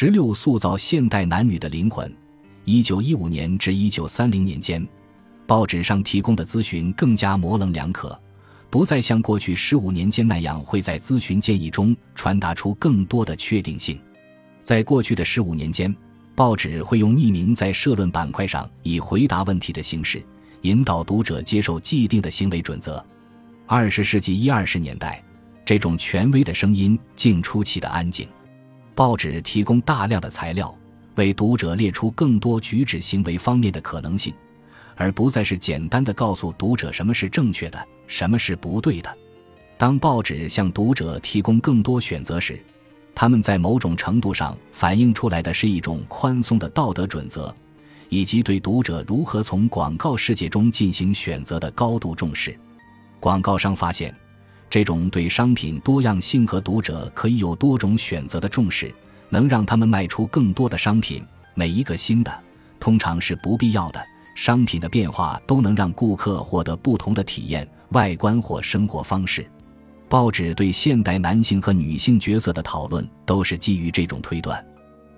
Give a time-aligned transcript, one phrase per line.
[0.00, 2.10] 十六塑造现代男女的灵魂。
[2.64, 4.88] 一九一五年至一九三零年间，
[5.46, 8.18] 报纸上提供的咨询更加模棱两可，
[8.70, 14.00] 不再像过去十五年间那样会在咨询建议中传达出更多的确定性。
[14.62, 15.94] 在过去的十五年间，
[16.34, 20.24] 报纸会用匿名在社论板块上以回答问题的形式，
[20.62, 23.04] 引导读者接受既定的行为准则。
[23.66, 25.22] 二十世纪一二十年代，
[25.62, 28.26] 这种权威的声音竟出奇的安静。
[29.00, 30.76] 报纸提供大量的材料，
[31.14, 34.34] 为读者列出更多举止行为方面的可能性，
[34.94, 39.10] 而不再是简单的告诉读者什么是正确的，什么是不对的。
[39.78, 42.62] 当报纸向读者提供更多选择时，
[43.14, 47.56] 他们在某种程度上反映出来的是一种宽松的道德准则，
[48.10, 52.54] 以及对读者如何从广告世界中进行选择的高度重视。
[53.18, 54.14] 广告商发现。
[54.70, 58.94] 这种对商品多样性和读者可以有多种选择的重视，
[59.28, 61.20] 能让他们卖出更多的商品。
[61.54, 62.32] 每一个新的，
[62.78, 64.00] 通常是不必要的
[64.36, 69.44] 商品的变化，都能让顾客获得不同的体验、外观或生活方式。
[70.08, 74.64] 报纸对现代男性和女性角色的讨论都是基于这种推断。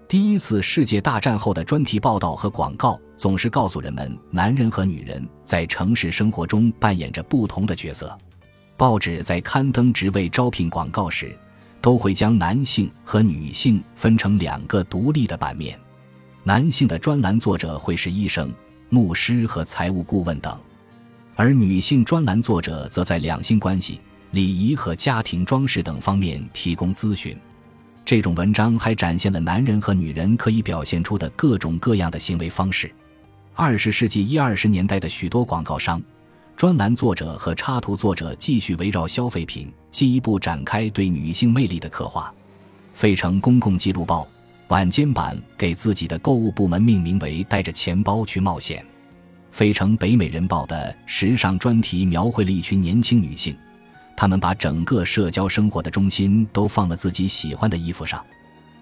[0.09, 8.19] 第一次世界大战后的专题报道和广告总是告诉人们，男人和女人在城市生活中扮演着不同的角色。
[8.83, 11.39] 报纸在刊登职位招聘广告时，
[11.81, 15.79] 都会将男性和女性分成两个独立的版面。
[16.43, 18.53] 男性的专栏作者会是医生、
[18.89, 20.59] 牧师和财务顾问等，
[21.37, 24.01] 而女性专栏作者则在两性关系、
[24.33, 27.39] 礼仪和家庭装饰等方面提供咨询。
[28.05, 32.93] 这种文章还展现了男人和女人可以表现出的各种各样的行为方式。
[33.55, 36.03] 二十世纪一二十年代的许多广告商。
[36.57, 42.33] 专栏作者和插图作者继续围绕消费品进一步展开对女性魅力的刻画。
[42.95, 44.29] 费城公共记录报
[44.69, 48.85] 晚间版给自己的购物部门命名为“带着钱包去冒险”。
[49.51, 53.57] 费城北美人报的时尚专题描绘了一群年轻女性，
[54.17, 58.25] 她们把整个社交生活的中心都放了自己喜欢的衣服上。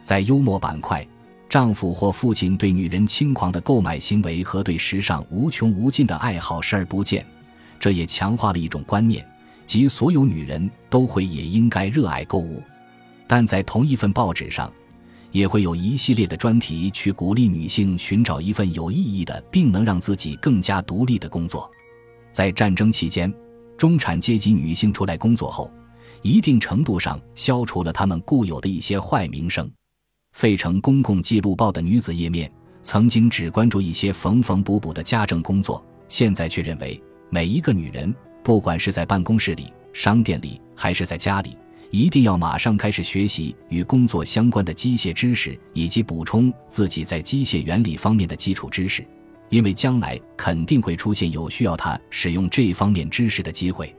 [0.02, 1.04] 在幽默板块，
[1.48, 7.26] 丈夫或父亲对女人轻狂的购买行为和对时尚无穷无尽的爱好视而不见。
[7.80, 9.26] 这也强化了一种观念，
[9.66, 12.62] 即所有女人都会也应该热爱购物。
[13.26, 14.70] 但在同一份报纸上，
[15.32, 21.70] 也会有一系列的专题去鼓励女性寻找一份有意义的，并能让自己更加独立的工作。
[22.32, 23.32] 在战争期间，
[23.78, 25.70] 中产阶级女性出来工作后，
[26.22, 29.70] 一定程度上消除了她们固有的一些坏名声。
[30.32, 32.52] 费城公共记录报的女子页面
[32.82, 37.00] 曾经只关注一些缝缝补补的家政工作，现在却认为。
[37.32, 41.56] 每一个女人，不管是在办公室里、商店里，还是在家里，
[41.92, 49.06] 一定要马上开始学习与工作相关的机械知识，以及补充自己在机械原理方面的基础知识，
[49.48, 53.94] 因为将来肯定会出现有需要她使用这方面知识的机会。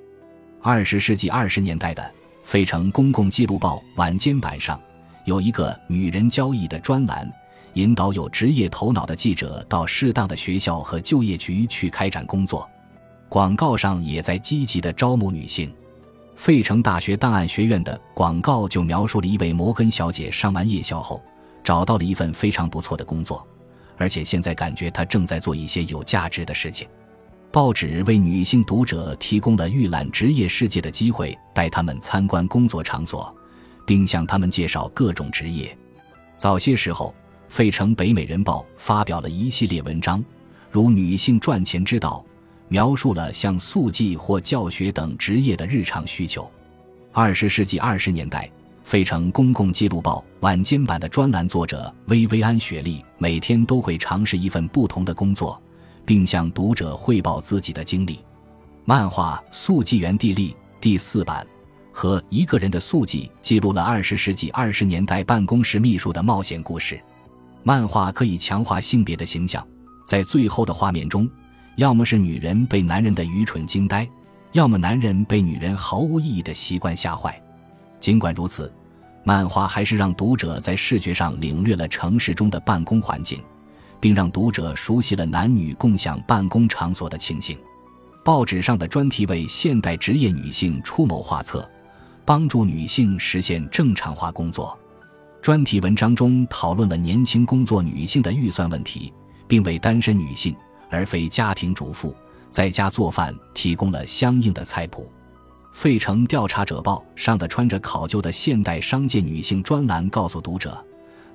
[0.61, 2.03] 二十世纪二十年代的
[2.43, 4.77] 《费城公共记录报》晚间版上
[5.23, 7.31] 有一个“女人交易”的专栏，
[7.75, 12.69] 引导有职业头脑的记者到适当的学校和就业局去开展工作。
[13.31, 15.73] 广告上也在积极的招募女性。
[16.35, 21.23] 费城大学档案学院的广告就描述了一位摩根小姐上完夜校后，
[21.63, 23.47] 找到了一份非常不错的工作，
[23.95, 26.85] 而且现在感觉她正在做一些有价值的事情。
[27.53, 33.33] 报纸为女性读者提供了预览职业世界的机会，带他们参观工作场所，
[33.87, 35.73] 并向他们介绍各种职业。
[36.35, 37.15] 早些时候，
[37.47, 40.21] 费城北美人报发表了一系列文章，
[40.69, 42.21] 如《女性赚钱之道》。
[42.71, 46.49] 描述了像速记或教学等职业的日常需求。
[47.11, 48.49] 二十世纪二十年代，
[48.85, 55.61] 费城公共记录报晚间版的专栏作者薇薇安·雪莉每天都会尝试一份不同的工作，
[56.05, 58.19] 并向读者汇报自己的经历。
[58.85, 61.45] 漫画《速记员地利》第四版
[61.91, 66.97] 和一个人的速记记录了二十世纪二十年代办公室秘书的冒险故事。
[67.63, 69.61] 漫画可以强化性别的形象，
[70.05, 71.29] 在最后的画面中。
[71.75, 74.07] 要么是女人被男人的愚蠢惊呆，
[74.51, 77.41] 要么男人被女人毫无意义的习惯吓坏。
[77.99, 78.71] 尽管如此，
[79.23, 83.39] 漫画还是让读者在视觉上领略了城市中的办公环境，
[83.99, 87.57] 并让读者熟悉了男女共享办公场所的情形。
[88.23, 91.67] 报纸上的专题为现代职业女性出谋划策，
[92.25, 94.77] 帮助女性实现正常化工作。
[95.41, 99.11] 专题文章中讨论了年轻工作女性的预算问题，
[99.47, 100.55] 并为单身女性。
[100.91, 102.15] 而非家庭主妇
[102.51, 105.11] 在家做饭提供了相应的菜谱。
[105.71, 110.77] 费城调查者报上的穿着考究的现代商界女性专栏告诉读者，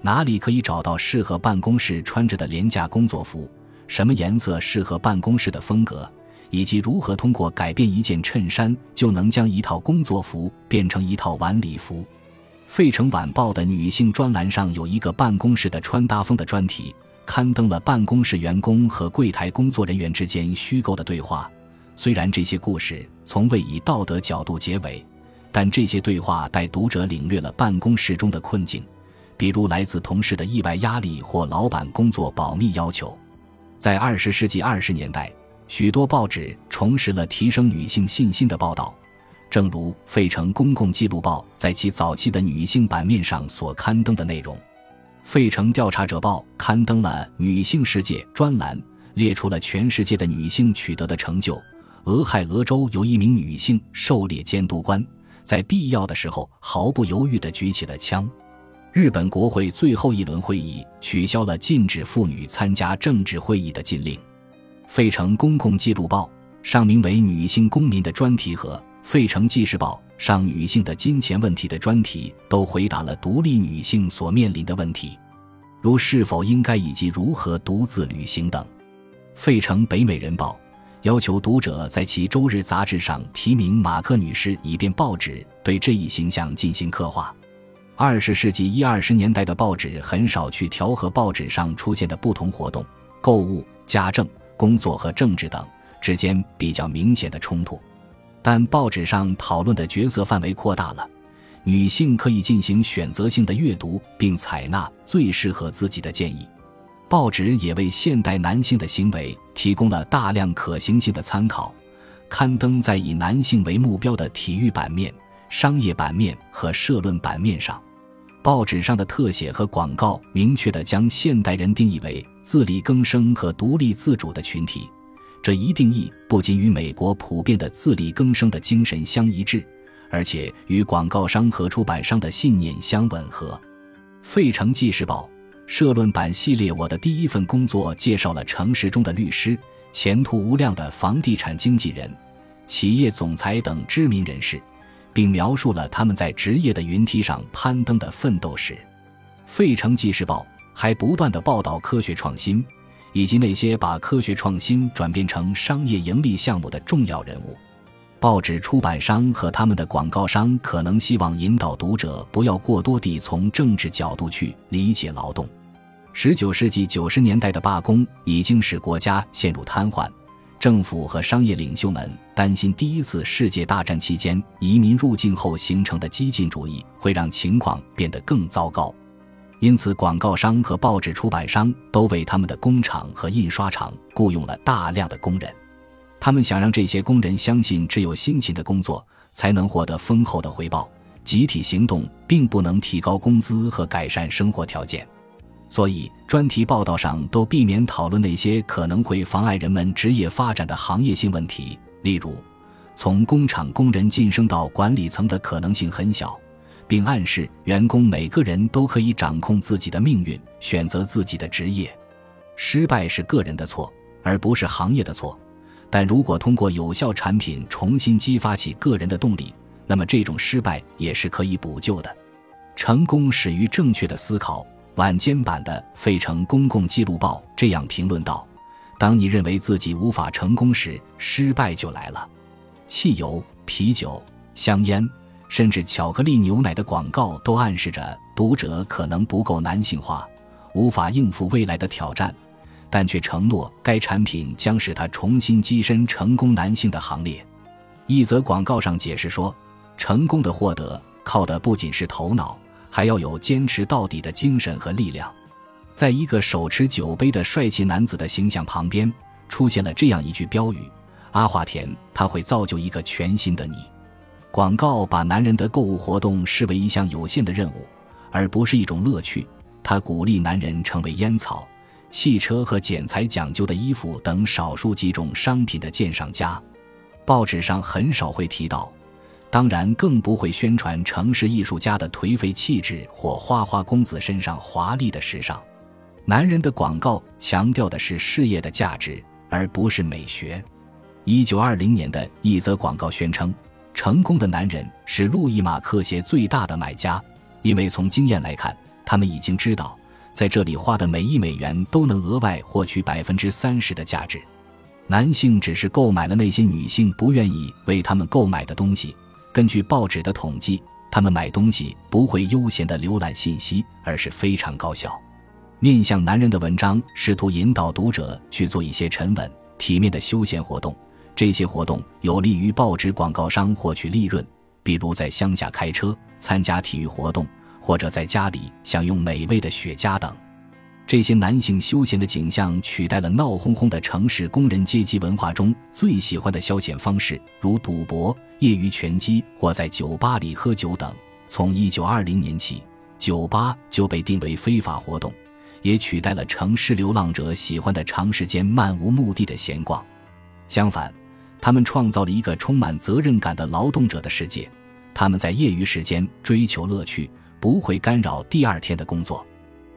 [0.03, 3.51] 哪里可以找到适合办公室穿着的廉价工作服？
[3.89, 6.09] 什么颜色适合办公室的风格？
[6.51, 12.05] 以及如何通过改变一件衬衫就能将一套工作服变成一套晚礼服？
[12.67, 16.95] 费城晚报的女性专栏上有一个办公室的穿搭风的专题，
[17.27, 21.51] 刊登了办公室员工和柜台工作人员之间虚构的对话。
[21.97, 25.05] 虽然这些故事从未以道德角度结尾，
[25.51, 28.85] 但这些对话带读者领略了办公室中的困境，
[29.37, 33.17] 比如来自同事的意外压力或老板工作保密要求。
[33.79, 35.33] 在二十世纪二十年代，
[35.69, 38.95] 许多报纸重拾了提升女性信心的报道，
[39.51, 44.55] 正如《费城公共记录报》在其早期的女性版面上所刊登的内容。
[45.27, 48.81] 《费城调查者报》刊登了“女性世界”专栏，
[49.15, 51.61] 列出了全世界的女性取得的成就。
[52.05, 55.05] 俄亥俄州有一名女性狩猎监督官，
[55.43, 58.31] 在必要的时候毫不犹豫地举起了枪。
[58.93, 64.15] 日本国会最后一轮会议取消了禁止妇女参加政治会议的禁令。
[64.87, 66.31] 《费城公共记录报》
[66.69, 75.19] 上名为“女性公民”的专题和《费城纪事报》上女性的金钱问题的专题都回答了独立女性所面临的问题，
[75.81, 78.63] 如是否应该以及如何独自旅行等。
[79.35, 80.59] 《费城北美人报》。
[81.03, 87.33] 要求读者在其周日杂志上提名马克女士，以便报纸对这一形象进行刻画。
[87.95, 92.85] 二十世纪一二十年代的报纸很少去调和报纸上出现的不同活动、
[93.21, 95.65] 购物、家政、工作和政治等
[96.01, 97.81] 之间比较明显的冲突，
[98.47, 101.05] 但报纸上讨论的角色范围扩大了，
[101.65, 106.47] 女性可以进行选择性的阅读，并采纳最适合自己的建议。
[107.09, 111.75] 报纸也为现代男性的行为提供了大量可行性的参考，
[112.29, 115.13] 刊登在以男性为目标的体育版面、
[115.49, 117.83] 商业版面和社论版面上。
[118.45, 124.89] 报纸上的特写和广告明确地将现代人定义为自力更生和独立自主的群体，
[125.47, 129.65] 这一定义不仅与美国普遍的自力更生的精神相一致，
[130.11, 133.51] 而且与广告商和出版商的信念相吻合。
[134.25, 135.31] 《费城纪事报》。
[135.69, 139.57] 社论版系列，我的第一份工作介绍了城市中的律师、
[139.93, 142.13] 前途无量的房地产经纪人、
[142.67, 144.61] 企业总裁等知名人士，
[145.13, 148.77] 并描述了他们在职业的云梯上攀登的奋斗史。
[149.47, 150.45] 费城纪事报
[150.75, 152.65] 还不断地报道科学创新，
[153.17, 157.57] 以及那些把科学创新转变成商业盈利项目的重要人物。
[158.21, 165.49] 报纸出版商和他们的广告商可能希望引导读者不要过多地从政治角度去理解劳动。
[166.13, 170.07] 十九世纪九十年代的罢工已经使国家陷入瘫痪，
[170.59, 178.95] 政府和商业领袖们担心第一次世界大战期间移民入境后形成的激进主义会让情况变得更糟糕，
[179.61, 185.55] 因此广告商和报纸出版商都为他们的工厂和印刷厂雇佣了大量的工人。
[186.21, 190.89] 他们想让这些工人相信，只有辛勤的工作才能获得丰厚的回报。
[191.25, 195.05] 集体行动并不能提高工资和改善生活条件，
[195.69, 202.37] 所以专题报道上都避免讨论那些可能会妨碍人们职业发展的行业性问题，例如，
[202.95, 206.39] 从工厂工人晋升到管理层的可能性很小，
[206.89, 211.97] 并暗示员工每个人都可以掌控自己的命运，选择自己的职业。
[212.57, 215.39] 失败是个人的错，而不是行业的错。
[215.91, 219.55] 但如果通过有效产品重新激发起个人的动力，
[219.87, 222.17] 那么这种失败也是可以补救的。
[222.75, 224.67] 成功始于正确的思考。
[224.97, 228.49] 晚间版的《费城公共记录报》这样评论道
[228.99, 232.27] ：“当你认为自己无法成功时，失败就来了。
[232.87, 234.23] 汽油、啤酒、
[234.55, 235.07] 香烟，
[235.49, 240.29] 甚至巧克力牛奶的广告都暗示着读者可能不够男性化，
[240.75, 242.35] 无法应付未来的挑战。”
[242.89, 247.45] 但却承诺该产品将使他重新跻身成功男性的行列。
[248.07, 249.55] 一则广告上解释说，
[249.97, 252.57] 成功的获得靠的不仅是头脑，
[252.89, 255.31] 还要有坚持到底的精神和力量。
[255.95, 259.13] 在一个手持酒杯的帅气男子的形象旁边，
[259.49, 260.79] 出现了这样一句标语
[261.33, 263.75] ：“阿华田，他会造就一个全新的你。”
[264.57, 267.87] 广告把男人的购物活动视为一项有限的任务，
[268.31, 269.47] 而不是一种乐趣。
[269.83, 271.69] 他鼓励男人成为烟草。
[272.09, 276.59] 汽车和剪裁讲究的衣服等少数几种商品的鉴赏家，
[277.27, 278.91] 报纸上很少会提到，
[279.51, 285.63] 当然更不会宣传城市艺术家的颓废气质或花花公子身上华丽的时尚。
[286.25, 290.65] 男人的广告强调的是事业的价值，而不是美学。
[291.25, 293.53] 一九二零年的一则广告宣称，
[293.97, 297.21] 成功的男人是路易马克鞋最大的买家，
[297.63, 298.77] 因为从经验来看。
[299.07, 299.97] 他们已经知道，
[300.35, 304.39] 在这里花的每一美元都能额外获取百分之三十的价值。
[305.07, 309.17] 男性只是购买了那些女性不愿意为他们购买的东西。
[309.51, 315.19] 根据报纸的统计，他们买东西不会悠闲地浏览信息，而是非常高效。
[315.81, 320.95] 面向男人的文章试图引导读者去做一些沉稳、体面的休闲活动，
[321.37, 324.45] 这些活动有利于报纸广告商获取利润，
[324.83, 327.47] 比如在乡下开车、参加体育活动，
[327.79, 330.35] 或者在家里享用美味的雪茄等。
[331.07, 341.15] 这些男性休闲的景象取代了闹哄哄的城市工人阶级文化中最喜欢的消遣方式，如赌博、业余拳击或在酒吧里喝酒等。
[341.49, 342.83] 从1920年起，
[343.19, 345.31] 酒吧就被定为非法活动。
[345.83, 350.05] 也取代了城市流浪者喜欢的长时间漫无目的的闲逛。
[350.67, 351.15] 相反，
[351.61, 354.71] 他们创造了一个充满责任感的劳动者的世界。
[355.15, 359.45] 他们在业余时间追求乐趣，不会干扰第二天的工作。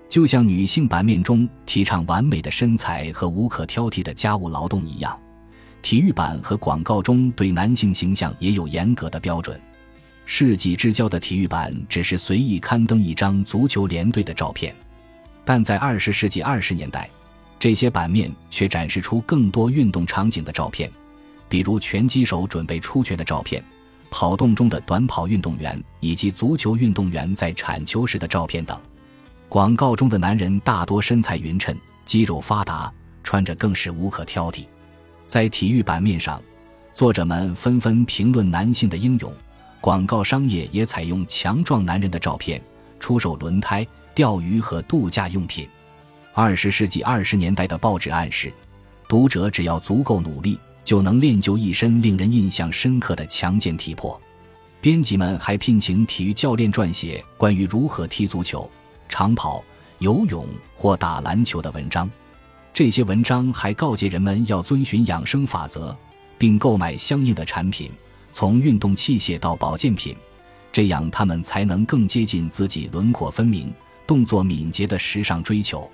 [0.08, 5.20] 就像女性版面中提倡完美的身材和无可挑剔的家务劳动一样，
[5.82, 9.60] 体育版和广告中对男性形象也有严格的标准。
[10.26, 14.74] 世纪之交的体育版只是随意刊登一张足球联队的照片。
[15.46, 17.10] 但在二十世纪二十年代，
[17.60, 20.90] 这些版面却展示出更多运动场景的照片，
[21.50, 23.62] 比如拳击手准备出拳的照片、
[24.10, 28.80] 跑动中的短跑运动员以及足球运动员在铲球时的照片等。
[29.50, 31.76] 广告中的男人大多身材匀称、
[32.06, 32.90] 肌肉发达，
[33.24, 34.66] 穿着更是无可挑剔。
[35.28, 36.42] 在体育版面上，
[36.94, 39.34] 作者们纷纷评论男性的英勇，
[39.82, 42.62] 广告商业也采用强壮男人的照片
[43.00, 43.86] 出售轮胎。
[44.16, 45.66] 钓鱼和度假用品。
[46.34, 48.52] 二十世纪二十年代的报纸暗示，
[49.08, 54.20] 读者只要足够努力，就能练就一身令人印象深刻的强健体魄。
[54.82, 58.70] 编辑们还聘请体育教练撰写关于如何踢足球、
[59.08, 59.64] 长跑、
[59.98, 62.10] 游泳或打篮球的文章。
[62.74, 65.96] 这些文章还告诫人们要遵循养生法则，
[66.38, 67.92] 并购买相应的产品，
[68.32, 70.16] 从运动器械到保健品，
[70.72, 73.74] 这样他们才能更接近自己轮廓分明。
[74.08, 75.88] 动作敏捷的时尚追求，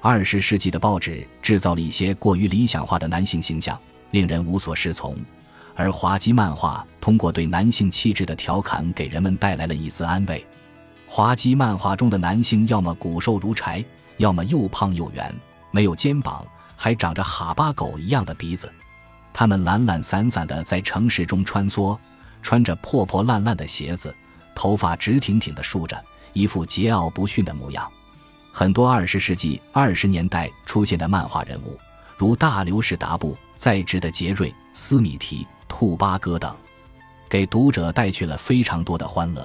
[0.00, 3.76] 二十世纪的报纸制造了一些过于理想化的男性形象，
[4.10, 5.14] 令人无所适从；
[5.74, 10.44] 而滑稽漫画通过对男性气质的调侃，给人们带来了一丝安慰。
[11.06, 13.84] 滑稽漫画中的男性要么骨瘦如柴，
[14.18, 15.34] 要么又胖又圆，
[15.70, 16.46] 没有肩膀，
[16.76, 18.70] 还长着哈巴狗一样的鼻子。
[19.32, 21.96] 他们懒懒散散地在城市中穿梭，
[22.42, 24.14] 穿着破破烂烂的鞋子，
[24.54, 25.98] 头发直挺挺地竖着。
[26.34, 27.88] 一副桀骜不驯的模样，
[28.52, 31.78] 很多二十世纪二十年代出现的漫画人物，
[32.16, 36.54] 如大流士达布、在职的杰瑞·斯米提、兔八哥等，
[37.28, 39.44] 给读者带去了非常多的欢乐。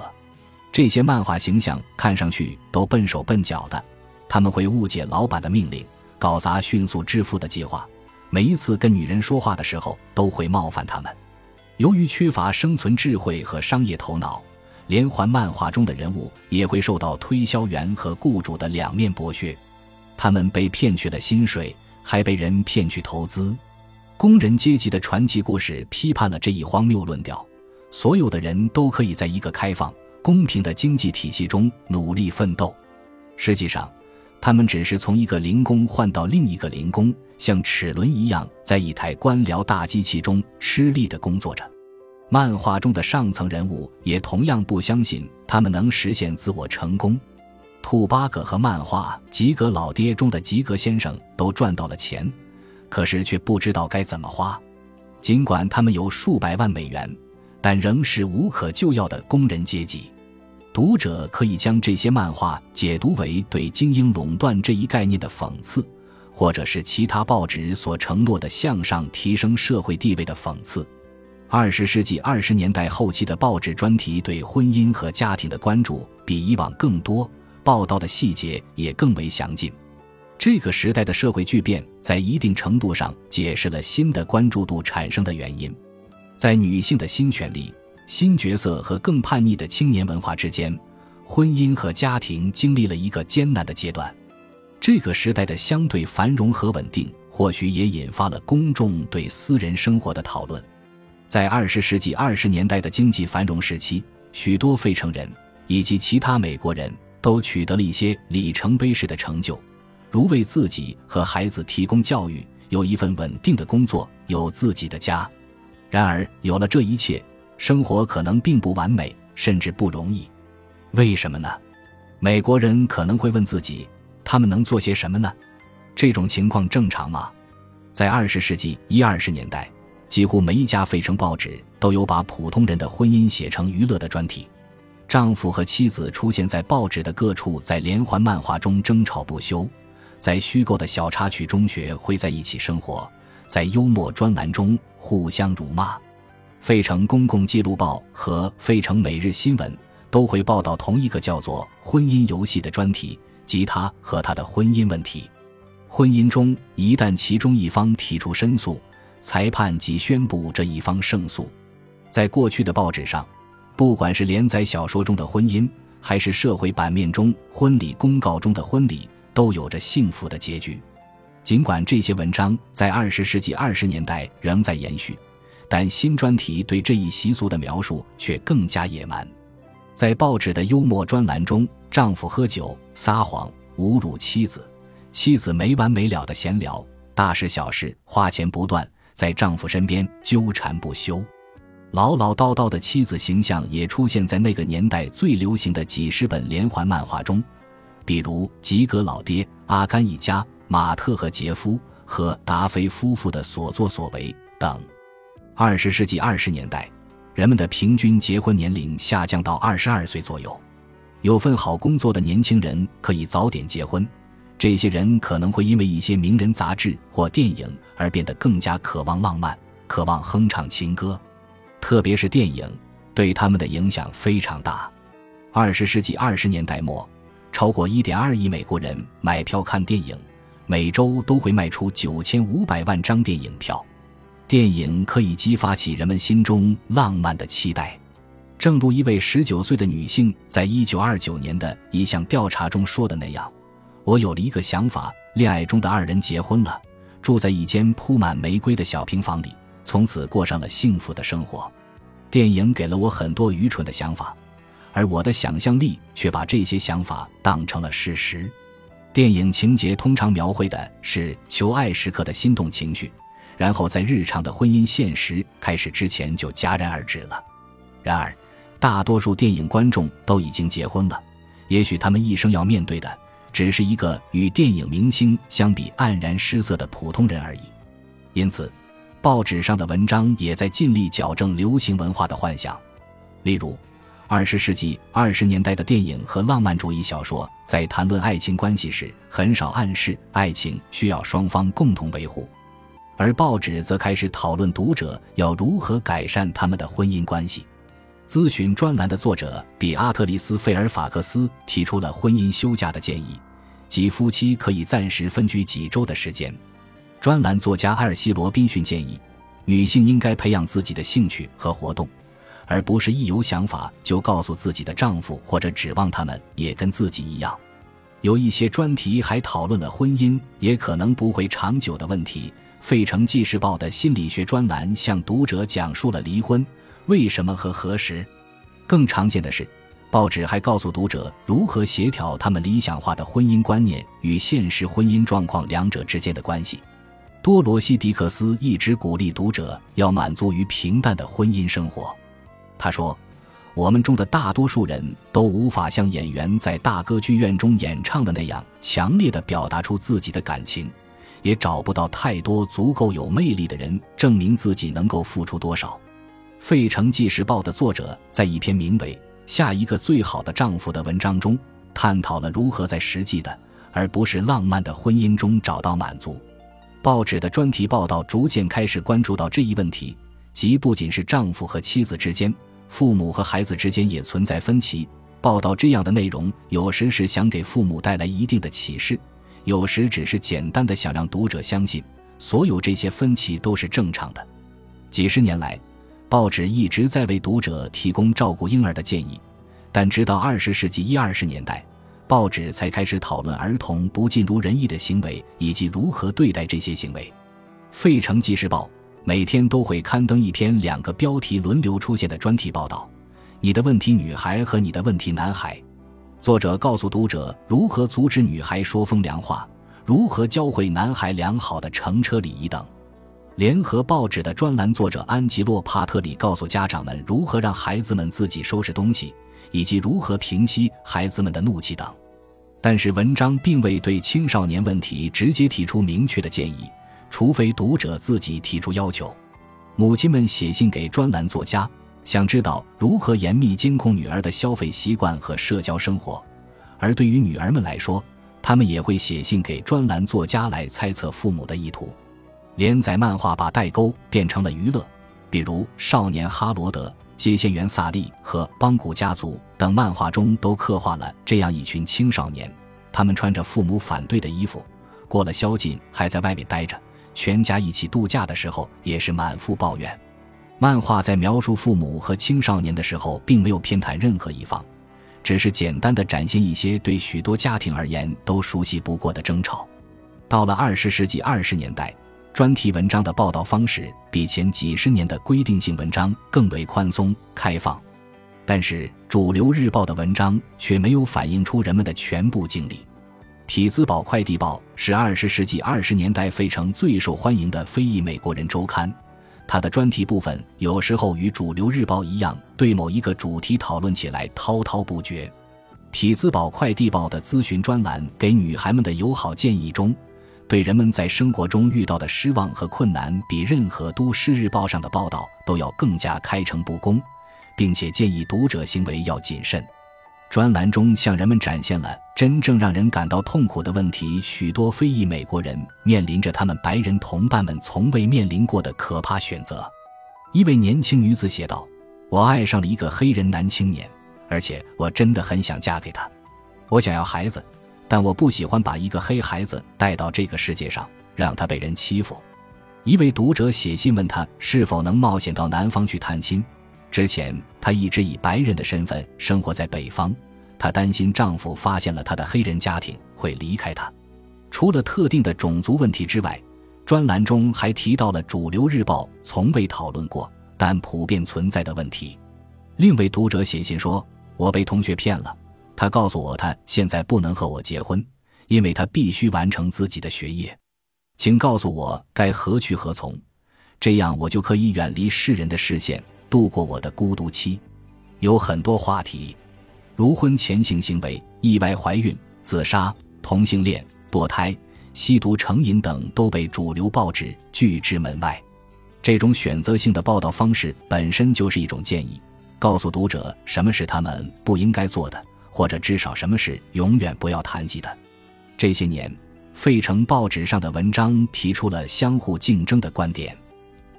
[0.70, 3.84] 这些漫画形象看上去都笨手笨脚的，
[4.28, 5.84] 他们会误解老板的命令，
[6.16, 7.84] 搞砸迅速致富的计划。
[8.30, 11.12] 每一次跟女人说话的时候，都会冒犯他们。
[11.78, 14.40] 由于缺乏生存智慧和商业头脑。
[14.88, 19.56] 连环漫画中的人物也会受到推销员和雇主的两面剥削，
[20.14, 23.56] 他们被骗去了薪水，还被人骗去投资。
[24.24, 27.46] 工人阶级的传奇故事批判了这一荒谬论调：
[27.90, 32.74] 所有的人都可以在一个开放、公平的经济体系中努力奋斗。
[33.36, 33.92] 实际上，
[34.40, 41.70] 他们只是从一个零工换到另一个零工，像齿轮一样在一台官僚大机器中吃力地工作着。
[42.30, 47.20] 漫画中的上层人物也同样不相信他们能实现自我成功。
[47.82, 52.32] 兔八哥和漫画《吉格老爹》中的吉格先生都赚到了钱，
[52.94, 54.56] 可是却不知道该怎么花。
[55.20, 57.12] 尽管他们有数百万美元，
[57.60, 60.12] 但仍是无可救药的工人阶级。
[60.72, 65.84] 读者可以将这些漫画解读为对精英垄断这一概念的讽刺，
[66.32, 70.86] 或者是其他报纸所承诺的向上提升社会地位的讽刺。
[71.48, 77.28] 二十世纪二十年代后期的报纸专题对婚姻和家庭的关注比以往更多，
[77.64, 79.72] 报道的细节也更为详尽。
[80.38, 85.74] 这个时代的社会巨变在一定程度上解释了新的关注度产生的原因。
[86.36, 87.72] 在女性的新权利、
[88.06, 90.78] 新角色和更叛逆的青年文化之间，
[91.24, 94.14] 婚姻和家庭经历了一个艰难的阶段。
[94.78, 100.62] 这个时代的相对繁荣和稳定，或许也引发了公众对私人生活的讨论。
[101.26, 105.26] 在二十世纪二十年代的经济繁荣时期，许多费城人
[105.66, 109.58] 以及其他美国人都取得了一些里程碑式的成就，
[110.14, 115.28] 如为自己和孩子提供教育，有一份稳定的工作，有自己的家。
[115.90, 117.20] 然而，有了这一切，
[117.58, 120.28] 生活可能并不完美，甚至不容易。
[120.92, 121.50] 为什么呢？
[122.20, 123.88] 美国人可能会问自己：
[124.22, 125.32] 他们能做些什么呢？
[125.96, 127.28] 这种情况正常吗？
[127.92, 129.68] 在二十世纪一二十年代，
[130.08, 134.46] 几乎每一家费城报纸都有把普通人的婚姻写成娱乐的专题。
[135.08, 139.68] 丈夫和妻子出现在报纸的各处，在连环漫画中争吵不休，
[140.24, 143.06] 在虚构的小插曲中学会在一起生活，
[143.46, 145.98] 在幽默专栏中互相辱骂。
[146.60, 149.76] 费城公共记录报和费城每日新闻
[150.10, 155.28] 都会报道同一个叫做“婚姻游戏”的专题，即他和他的婚姻问题。
[155.88, 158.80] 婚姻中一旦其中一方提出申诉，
[159.20, 161.50] 裁判即宣布这一方胜诉。
[162.08, 163.26] 在过去的报纸上。
[163.76, 165.68] 不管是连载小说中的婚姻，
[166.00, 170.80] 还是社会版面中婚礼公告中的婚礼，都有着幸福的结局。
[171.42, 175.18] 尽管这些文章在二十世纪二十年代仍在延续，
[175.68, 179.28] 但新专题对这一习俗的描述却更加野蛮。
[179.94, 184.66] 在报纸的幽默专栏中，丈夫喝酒、撒谎、侮辱妻子，
[185.12, 191.22] 妻子没完没了的闲聊，大事小事花钱不断，在丈夫身边纠缠不休。
[191.92, 197.44] 唠唠叨叨的妻子形象也出现在那个年代最流行的几十本连环漫画中，
[198.04, 204.80] 比如吉格老爹、阿甘一家、马特和杰夫和达菲夫妇的所作所为等。
[205.54, 206.90] 二十世纪二十年代，
[207.34, 210.60] 人们的平均结婚年龄下降到二十二岁左右，
[211.22, 214.06] 有份好工作的年轻人可以早点结婚。
[214.56, 221.20] 这些人可能会因为一些名人杂志或电影而变得更加渴望浪漫，渴望哼唱情歌。
[221.80, 222.66] 特别是电影
[223.14, 224.90] 对他们的影响非常大。
[225.52, 227.08] 二十世纪二十年代末，
[227.54, 230.18] 超过一点二亿美国人买票看电影，
[230.66, 233.82] 每周都会卖出九千五百万张电影票。
[234.48, 237.96] 电影可以激发起人们心中浪漫的期待。
[238.58, 243.48] 正如一位十九岁的女性在一九二九年的一项调查中说的那样
[244.02, 246.82] ：“我有了一个想法，恋爱中的二人结婚了，
[247.22, 251.70] 住在一间铺满玫瑰的小平房里。”从此过上了幸福的生活。
[252.32, 254.34] 电影给了我很多愚蠢的想法，
[254.94, 258.50] 而我的想象力却把这些想法当成了事实。
[259.12, 263.12] 电影情节通常描绘的是求爱时刻的心动情绪，
[263.58, 267.44] 然后在日常的婚姻现实开始之前就戛然而止了。
[268.02, 268.34] 然而，
[268.80, 271.22] 大多数电影观众都已经结婚了，
[271.68, 273.18] 也许他们一生要面对的
[273.52, 277.60] 只是一个与电影明星相比黯然失色的普通人而已。
[278.32, 278.72] 因此。
[279.22, 282.78] 报纸上的文章也在尽力矫正流行文化的幻想，
[283.44, 283.74] 例如，
[284.34, 292.48] 二十世纪二十年代的电影和浪漫主义小说在谈论爱情关系时，很少暗示爱情需要双方共同维护，
[293.16, 297.64] 而报纸则开始讨论读者要如何改善他们的婚姻关系。
[298.26, 303.38] 咨询专栏的作者比阿特里斯·费尔法克斯提出了婚姻休假的建议，
[303.88, 306.52] 即夫妻可以暂时分居几周的时间。
[307.20, 309.16] 专栏作家艾尔西·罗宾逊建议，
[309.64, 312.08] 女性应该培养自己的兴趣和活动，
[312.66, 317.56] 而不是一有想法就告诉自己的丈夫或者指望他们也跟自己一样。
[318.20, 322.52] 有一些专题还讨论了婚姻也可能不会长久的问题。
[322.80, 326.64] 费城纪事报的心理学专栏向读者讲述了离婚
[327.06, 328.24] 为什么和何时。
[328.86, 329.66] 更常见的是，
[330.10, 336.80] 报纸还告诉读者如何协调他们理想化的婚姻观念与现实婚姻状况两者之间的关系。
[337.42, 342.14] 多罗西·迪克斯一直鼓励读者要满足于平淡的婚姻生活。
[342.78, 343.16] 他说
[343.74, 350.90] ：“我们中的大多数人都无法像演员在大歌剧院中演唱的那样强烈的表达出自己的感情，
[351.42, 355.98] 也找不到太多足够有魅力的人证明自己能够付出多少。”
[356.66, 359.14] 《费城纪事报》的作者在一篇名为
[359.46, 361.58] 《下一个最好的丈夫》的文章中，
[361.92, 363.58] 探讨了如何在实际的
[363.92, 366.38] 而不是浪漫的婚姻中找到满足。
[367.02, 370.16] 报纸的专题报道逐渐开始关注到这一问题，
[370.54, 372.54] 即不仅是丈夫和妻子之间，
[372.88, 375.06] 父母和孩子之间也存在分歧。
[375.40, 379.18] 报道这样的内容，有时是想给父母带来一定的启示，
[379.64, 382.02] 有时只是简单的想让读者相信，
[382.38, 384.46] 所有这些分歧都是正常的。
[385.10, 385.78] 几十年来，
[386.28, 389.38] 报纸一直在为读者提供照顾婴儿的建议，
[389.92, 391.84] 但直到二十世纪一二十年代。
[392.26, 397.30] 报纸才开始讨论儿童不尽如人意的行为以及如何对待这些行为。
[397.90, 398.88] 费城纪事报
[399.24, 403.08] 每天都会刊登一篇两个标题轮流出现的专题报道
[403.60, 405.80] ：“你的问题女孩和你的问题男孩。”
[406.40, 409.66] 作者告诉读者如何阻止女孩说风凉话，
[410.04, 412.84] 如何教会男孩良好的乘车礼仪等。
[413.56, 419.32] 联合报纸的专栏作者安吉洛·帕特里告诉家长们如何让孩子们自己收拾东西。
[419.70, 422.06] 以及如何平息孩子们的怒气等。
[422.80, 426.88] 但是文章并未对青少年问题直接提出明确的建议，
[427.34, 429.34] 除非读者自己提出要求。
[429.96, 431.90] 母亲们写信给专栏作家，
[432.22, 436.40] 想知道如何严密监控女儿的消费习惯和社交生活；
[436.96, 438.22] 而对于女儿们来说，
[438.62, 442.08] 他们也会写信给专栏作家来猜测父母的意图。
[442.76, 445.04] 连载漫画把代沟变成了娱乐，
[445.50, 452.72] 比如《少年哈罗德》《接线员萨利》和《邦古家族》等漫画中都刻画了这样一群青少年：
[453.10, 454.80] 他们穿着父母反对的衣服，
[455.26, 456.96] 过了宵禁还在外面待着。
[457.34, 460.18] 全家一起度假的时候，也是满腹抱怨。
[460.78, 464.84] 漫画在描述父母和青少年的时候，并没有偏袒任何一方，
[465.42, 469.86] 只是简单的展现一些对许多家庭而言都熟悉不过的争吵。
[470.48, 472.14] 到了二十世纪二十年代，
[472.52, 478.00] 专题文章的报道方式比前几十年的规定性文章更为宽松开放，
[478.66, 483.00] 但是主流日报的文章却没有反映出人们的全部经历。
[483.66, 489.12] 匹兹堡快递报是二十世纪二十年代费城最受欢迎的非裔美国人周刊，
[489.66, 495.50] 它的专题部分有时候与主流日报一样，对某一个主题讨论起来滔滔不绝。
[496.10, 500.14] 匹兹堡快递报的咨询专栏给女孩们的友好建议中，
[500.68, 507.20] 对人们在生活中遇到的失望和困难，比任何都市日报上的报道都要更加开诚布公，
[507.76, 509.82] 并且建议读者行为要谨慎。
[510.54, 514.40] 专栏中向人们展现了真正让人感到痛苦的问题。
[514.40, 519.84] 许多非裔美国人面临着他们白人同伴们从未面临过的可怕选择。
[520.52, 521.84] 一位年轻女子写道
[522.30, 524.08] ：“我爱上了一个黑人男青年，
[524.48, 526.30] 而且我真的很想嫁给他。
[526.88, 527.60] 我想要孩子，
[528.06, 532.40] 但我不喜欢把一个黑孩子带到这个世界上，让他被人欺负。”
[533.02, 536.64] 一位读者写信问他是否能冒险到南方去探亲。
[537.14, 540.34] 之前，她一直以白人的身份生活在北方。
[540.76, 544.12] 她担心丈夫发现了她的黑人家庭会离开她。
[544.68, 546.60] 除了特定的种族问题之外，
[547.06, 552.36] 专栏中还提到了主流日报从未讨论过但普遍存在的问题。
[552.96, 554.26] 另一位读者写信说
[554.58, 555.56] ：“我被同学骗了，
[555.94, 558.26] 他告诉我他现在不能和我结婚，
[558.66, 560.76] 因为他必须完成自己的学业。
[561.36, 563.40] 请告诉我该何去何从，
[564.00, 566.20] 这样我就可以远离世人的视线。”
[566.54, 567.80] 度过我的孤独期，
[568.38, 569.56] 有很多话题，
[570.14, 573.12] 如婚前性行为、意外怀孕、自杀、
[573.42, 574.72] 同性恋、堕胎、
[575.14, 578.62] 吸毒成瘾等都被主流报纸拒之门外。
[579.20, 582.40] 这种选择性的报道方式本身就是一种建议，
[582.78, 588.16] 告诉读者什么是他们不应该做的，或者至少什么是永远不要谈及的。
[588.78, 589.28] 这些年，
[589.72, 593.56] 费城报纸上的文章提出了相互竞争的观点。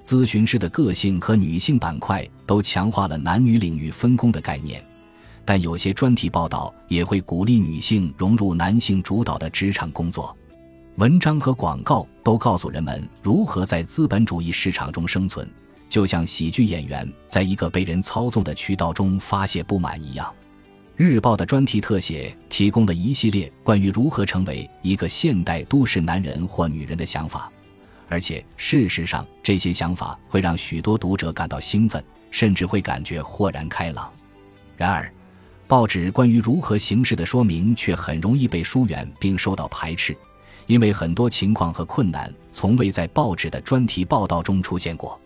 [0.06, 4.86] 咨询师的个性和女性板块都强化了男女领域分工的概念，
[5.44, 10.38] 但有些专题报道也会鼓励女性融入男性主导的职场工作。
[10.98, 15.50] 文章和广告都告诉人们如何在资本主义市场中生存，
[15.90, 20.32] 就像喜剧演员在一个被人操纵的渠道中发泄不满一样。
[20.96, 27.52] 日报的专题特写提供了一系列关于如何成为一个现代都市男人或女人的想法。
[28.08, 34.12] 而且，事实上，这些想法会让许多读者感到兴奋，甚至会感觉豁然开朗。
[34.78, 35.12] 然而，
[35.68, 40.16] 报纸关于如何行事的说明却很容易被疏远并受到排斥，
[40.68, 45.20] 因为很多情况和困难从未在报纸的专题报道中出现过。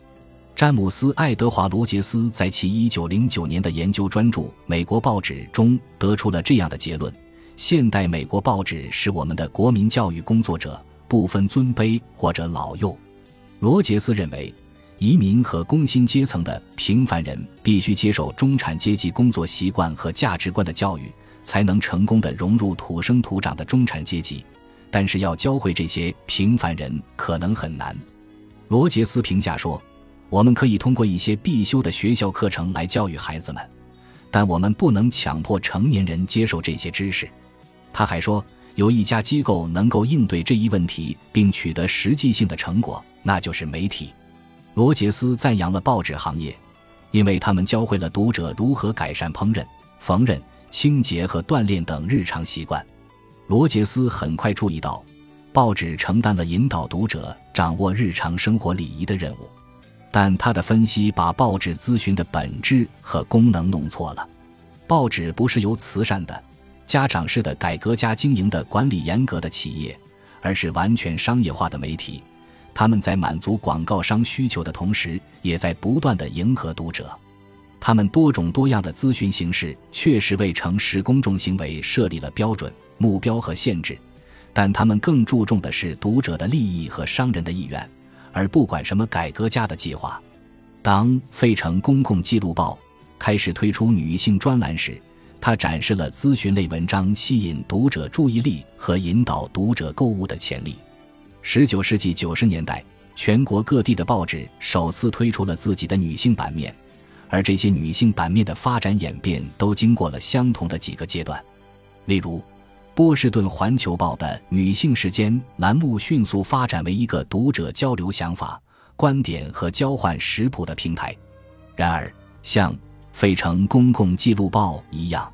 [0.55, 7.13] 詹姆斯·爱德华·罗杰斯在其1909年的研究专著《美国报纸》中得出了这样的结论：
[7.55, 10.81] 现代美国报纸是我们的国民教育工作者。
[11.09, 12.95] 不分尊卑或者老幼，
[13.61, 14.53] 罗杰斯认为，
[14.99, 24.45] 移民和工薪阶层的平凡人必须接受中产阶级工作习惯和价值观的教育，才能成功的融入土生土长的中产阶级。
[24.91, 27.97] 但是，要教会这些平凡人可能很难。
[28.67, 29.81] 罗杰斯评价说
[30.29, 33.67] ：“我们可以通过一些必修的学校课程来教育孩子们，
[34.29, 37.27] 但我们不能强迫成年人接受这些知识。”
[37.91, 38.45] 他还说。
[38.79, 44.13] 有一家机构能够应对这一问题并取得实际性的成果，那就是媒体。
[44.73, 46.55] 罗杰斯赞扬了报纸行业，
[47.11, 49.65] 因为他们教会了读者如何改善烹饪、
[49.99, 50.39] 缝纫、
[50.71, 52.81] 清洁和锻炼等日常习惯。
[53.47, 55.03] 罗杰斯很快注意到，
[55.51, 59.49] 报纸承担了引导读者掌握日常生活礼仪的任务，
[60.09, 64.25] 但他的分析把报纸咨询的本质和功能弄错了。
[64.87, 66.43] 报纸不是由慈善的。
[66.89, 69.95] 家长式的改革家经营的管理严格的企业，
[70.41, 72.23] 而是完全商业化的媒体。
[72.73, 77.15] 他们在满足广告商需求的同时，也在不断的迎合读者。
[77.79, 83.95] 他们多种多样的咨询形式确实为诚实公众行为设立了标准，目标和限制，
[84.51, 87.87] 但他们更注重的是读者的利益和商人的意愿，
[88.33, 90.19] 而不管什么改革家的计划。
[90.81, 92.73] 当《费城公共记录报》
[93.19, 94.99] 开始推出女性专栏时，
[95.41, 100.75] 它展示了咨询类文章吸引读者注意力和引导读者购物的潜力。
[101.41, 102.83] 十九世纪九十年代，
[103.15, 106.75] 全国各地的报纸首次推出了自己的女性版面，
[107.29, 111.41] 而这些女性版面的发展演变都经过了相同的几个阶段。
[112.05, 112.43] 例如，
[112.93, 118.61] 波士顿环球报的女性时间栏目迅速发展为一个读者交流想法、
[118.97, 121.15] 观点和交换食谱的平台。
[121.77, 122.11] 然而，
[122.43, 122.75] 像
[123.19, 125.29] 费城公共记录报一样，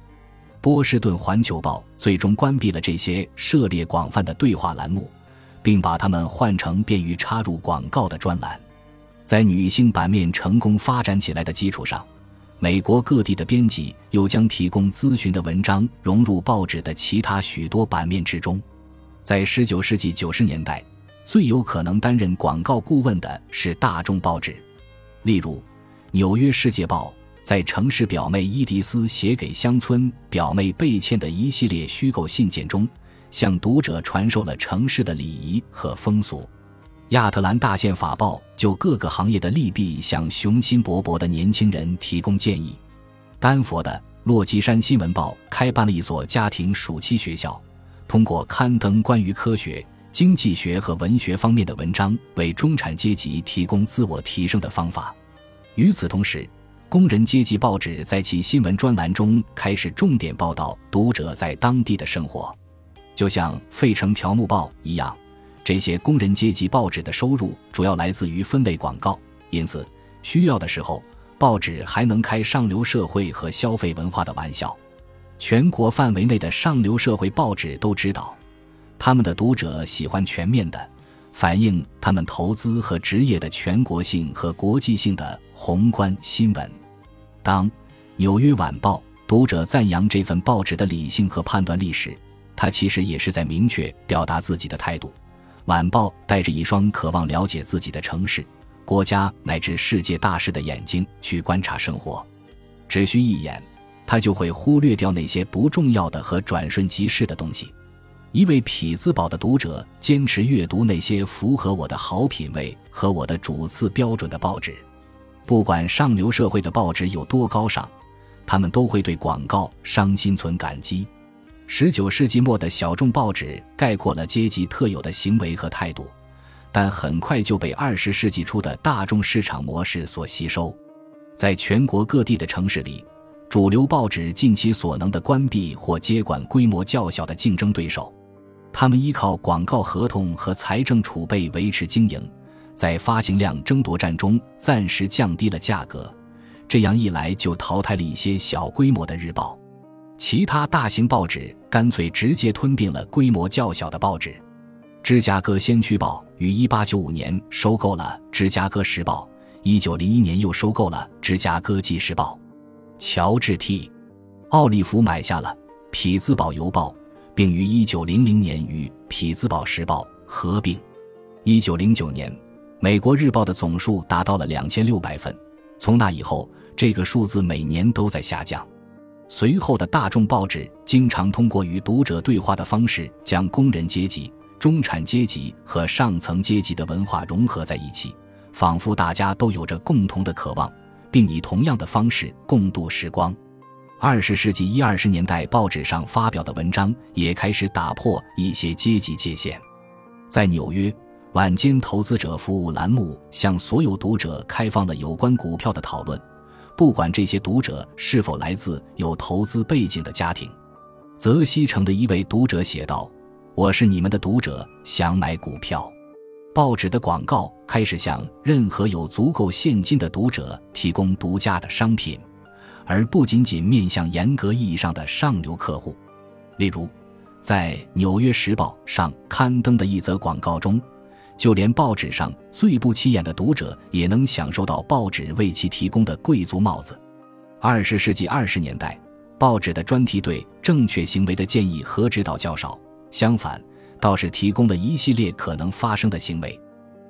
[0.59, 5.07] 波士顿环球报最终关闭了这些涉猎广泛的对话栏目，
[5.61, 8.59] 并把它们换成便于插入广告的专栏。
[9.23, 12.03] 在女性版面成功发展起来的基础上，
[12.57, 18.59] 美国各地的编辑又将提供咨询的文章融入报纸的其他许多版面之中。
[19.21, 20.83] 在19世纪90年代，
[21.23, 24.55] 最有可能担任广告顾问的是大众报纸，
[25.21, 25.57] 例如
[26.09, 27.13] 《纽约世界报》。
[27.45, 32.89] 在城市表妹伊迪丝写给乡村表妹贝茜的一系列虚构信件中，
[33.29, 36.49] 向读者传授了城市的礼仪和风俗。
[37.09, 42.75] 亚特兰大宪法报就各个行业的利弊向雄心勃勃的年轻人提供建议。
[43.39, 47.61] 丹佛的洛基山新闻报开办了一所家庭暑期学校，
[48.07, 55.13] 通过刊登关于科学、经济学和文学方面的文章，为中产阶级提供自我提升的方法。
[55.75, 56.49] 与此同时，
[56.95, 62.55] 工人阶级报纸在其新闻专栏中开始重点报道读者在当地的生活，
[63.13, 65.13] 就像《费城条目报》一样。
[65.61, 69.85] 这些工人阶级报纸的收入主要来自于分类广告，因此
[70.23, 71.03] 需要的时候，
[71.37, 74.73] 报纸还能开上流社会和消费文化的玩笑。
[75.37, 78.33] 全国范围内的上流社会报纸都知道，
[78.97, 80.89] 他们的读者喜欢全面的。
[81.33, 86.71] 反映他们投资和职业的全国性和国际性的宏观新闻。
[87.45, 87.69] 当
[88.15, 88.95] 《纽约晚报》
[89.27, 92.17] 读者赞扬这份报纸的理性和判断力时，
[92.55, 95.13] 他其实也是在明确表达自己的态度。
[95.65, 98.43] 晚报带着一双渴望了解自己的城市、
[98.83, 102.25] 国家乃至世界大事的眼睛去观察生活，
[102.89, 103.61] 只需一眼，
[104.07, 107.71] 他就会忽略掉那些不重要的和转瞬即逝的东西。
[108.31, 114.75] 一位匹兹堡的读者坚持阅读那些符合我的好品味和我的主次标准的报纸，
[115.45, 117.87] 不管上流社会的报纸有多高尚，
[118.45, 121.07] 他们都会对广告伤心存感激。
[121.67, 126.07] 十九世纪末的小众报纸概括了阶级特有的行为和态度，
[126.71, 130.75] 但很快就被二十世纪初的大众市场模式所吸收。
[131.35, 133.03] 在全国各地的城市里，
[133.49, 138.13] 主流报纸尽其所能地关闭或接管规模较小的竞争对手。
[138.71, 142.21] 他们依靠广告合同和财政储备维持经营，
[142.75, 146.13] 在发行量争夺战中暂时降低了价格，
[146.67, 149.57] 这样一来就淘汰了一些小规模的日报。
[150.17, 154.35] 其他大型报纸干脆直接吞并了规模较小的报纸。
[155.01, 159.27] 芝加哥先驱报于1895年收购了芝加哥时报
[159.63, 162.37] ，1901年又收购了芝加哥纪事报。
[162.97, 163.89] 乔治 ·T·
[164.49, 165.55] 奥利弗买下了
[165.91, 166.95] 匹兹堡邮报。
[167.35, 170.79] 并于1900年与《匹兹堡时报》合并。
[171.43, 172.31] 1909年，
[172.85, 175.35] 《美国日报》的总数达到了2600份。
[175.79, 178.63] 从那以后，这个数字每年都在下降。
[179.27, 188.15] 随后的大众报纸经常通过与读者对话的方式，将工人阶级、中产阶级和上层阶级的文化融合在一起，
[188.53, 190.71] 仿佛大家都有着共同的渴望，
[191.09, 193.35] 并以同样的方式共度时光。
[193.99, 199.59] 二十世纪一二十年代，报纸上发表的文章也开始打破一些阶级界限。
[200.29, 200.93] 在纽约，
[201.35, 206.17] 晚间投资者服务栏目向所有读者开放了有关股票的讨论，
[206.77, 210.49] 不管这些读者是否来自有投资背景的家庭。
[211.17, 213.11] 泽西城的一位读者写道
[213.53, 215.91] ：“我是你们的读者，想买股票。”
[216.55, 222.17] 报纸的广告开始向任何有足够现金的读者提供独家的商品。
[222.85, 225.93] 而不仅仅面向严格意义上的上流客户，
[226.55, 226.87] 例如，
[227.41, 230.79] 在《纽约时报》上刊登的一则广告中，
[231.37, 236.99] 就连报纸上最不起眼的读者也能享受到报纸为其提供的贵族帽子。
[237.59, 238.99] 二十世纪二十年代，
[239.37, 242.79] 报纸的专题对正确行为的建议和指导较少，
[243.11, 243.61] 相反，
[243.99, 246.59] 倒是提供了一系列可能发生的行为。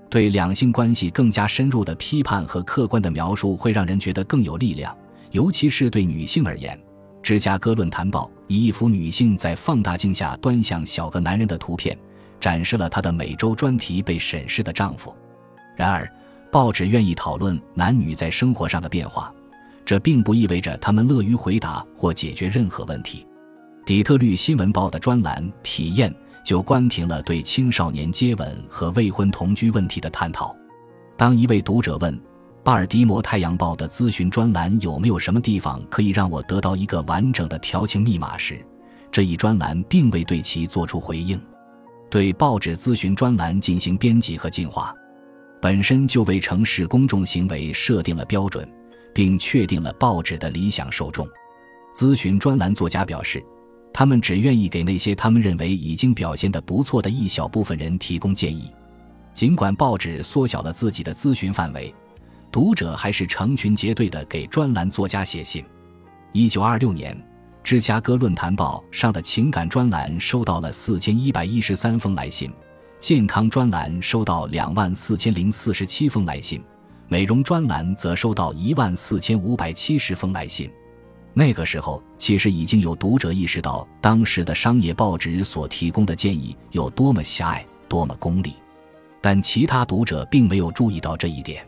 [0.09, 4.95] 对两性关系更加深入的批判和客观的描述，会让人觉得更有力量。
[5.31, 6.79] 尤其是对女性而言，
[7.21, 11.97] 芝加哥论坛报以一幅女性在放大镜下端详小个男人的图片，
[12.45, 15.11] 展示了她的每周专题被审视的丈夫。
[15.75, 16.07] 然而，
[16.51, 19.33] 报纸愿意讨论男女在生活上的变化，
[19.83, 23.25] 这并不意味着他们乐于回答或解决任何问题。
[23.83, 30.55] 底特律新闻报的专栏体验就关停了对青少年接吻和未婚同居问题的探讨。
[31.17, 32.15] 当一位读者问
[32.63, 38.63] 巴尔的摩太阳报的咨询专栏有没有什么地方可以让我得到一个完整的调情密码时，
[39.11, 41.41] 这一专栏并未对其做出回应。
[42.09, 44.93] 对报纸咨询专栏进行编辑和进化，
[45.61, 48.67] 本身就为城市公众行为设定了标准，
[49.13, 51.27] 并确定了报纸的理想受众。
[51.95, 53.43] 咨询专栏作家表示。
[53.97, 58.69] 他们只愿意给那些他们认为已经表现得不错的一小部分人提供建议，
[59.33, 61.95] 尽管报纸缩小了自己的咨询范围，
[62.51, 65.63] 读者还是成群结队地给专栏作家写信。
[66.33, 67.17] 一九二六年，
[67.65, 72.53] 芝加哥论坛报上的情感专栏收到了四千一百一十三封来信，
[72.99, 76.63] 健康专栏收到两万四千零四十七封来信，
[77.07, 80.69] 美容专栏则收到一万四千五百七十封来信。
[81.33, 88.53] 那个时候，其实已经有读者意识到当时的商业报纸所提供的建议有多么狭隘、多么功利，
[89.19, 91.67] 但其他读者并没有注意到这一点，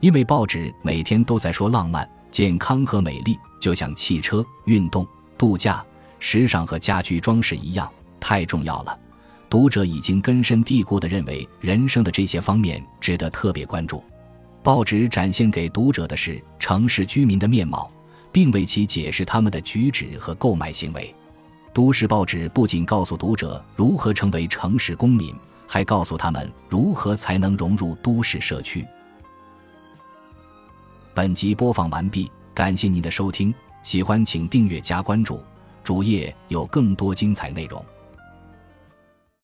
[0.00, 5.06] 因为报纸每天都在说浪漫、健康和美丽，就像汽车、运动、
[5.38, 5.84] 度假、
[6.18, 8.98] 时尚和家居装饰一样，太重要了。
[9.48, 14.02] 读者已经根深蒂固地认为，人生的这些方面值得特别关注。
[14.62, 17.90] 报纸展现给读者的是城市居民的面貌。
[18.36, 21.14] 并为其解释他们的举止和购买行为。
[21.72, 25.34] 都市报纸不仅告诉读者如何成为城市公民，
[25.66, 28.86] 还告诉他们如何才能融入都市社区。
[31.14, 33.54] 本集播放完毕，感谢您的收听，
[33.86, 35.40] 喜欢请订阅加关注，
[35.84, 37.80] 主页有更多精彩内容。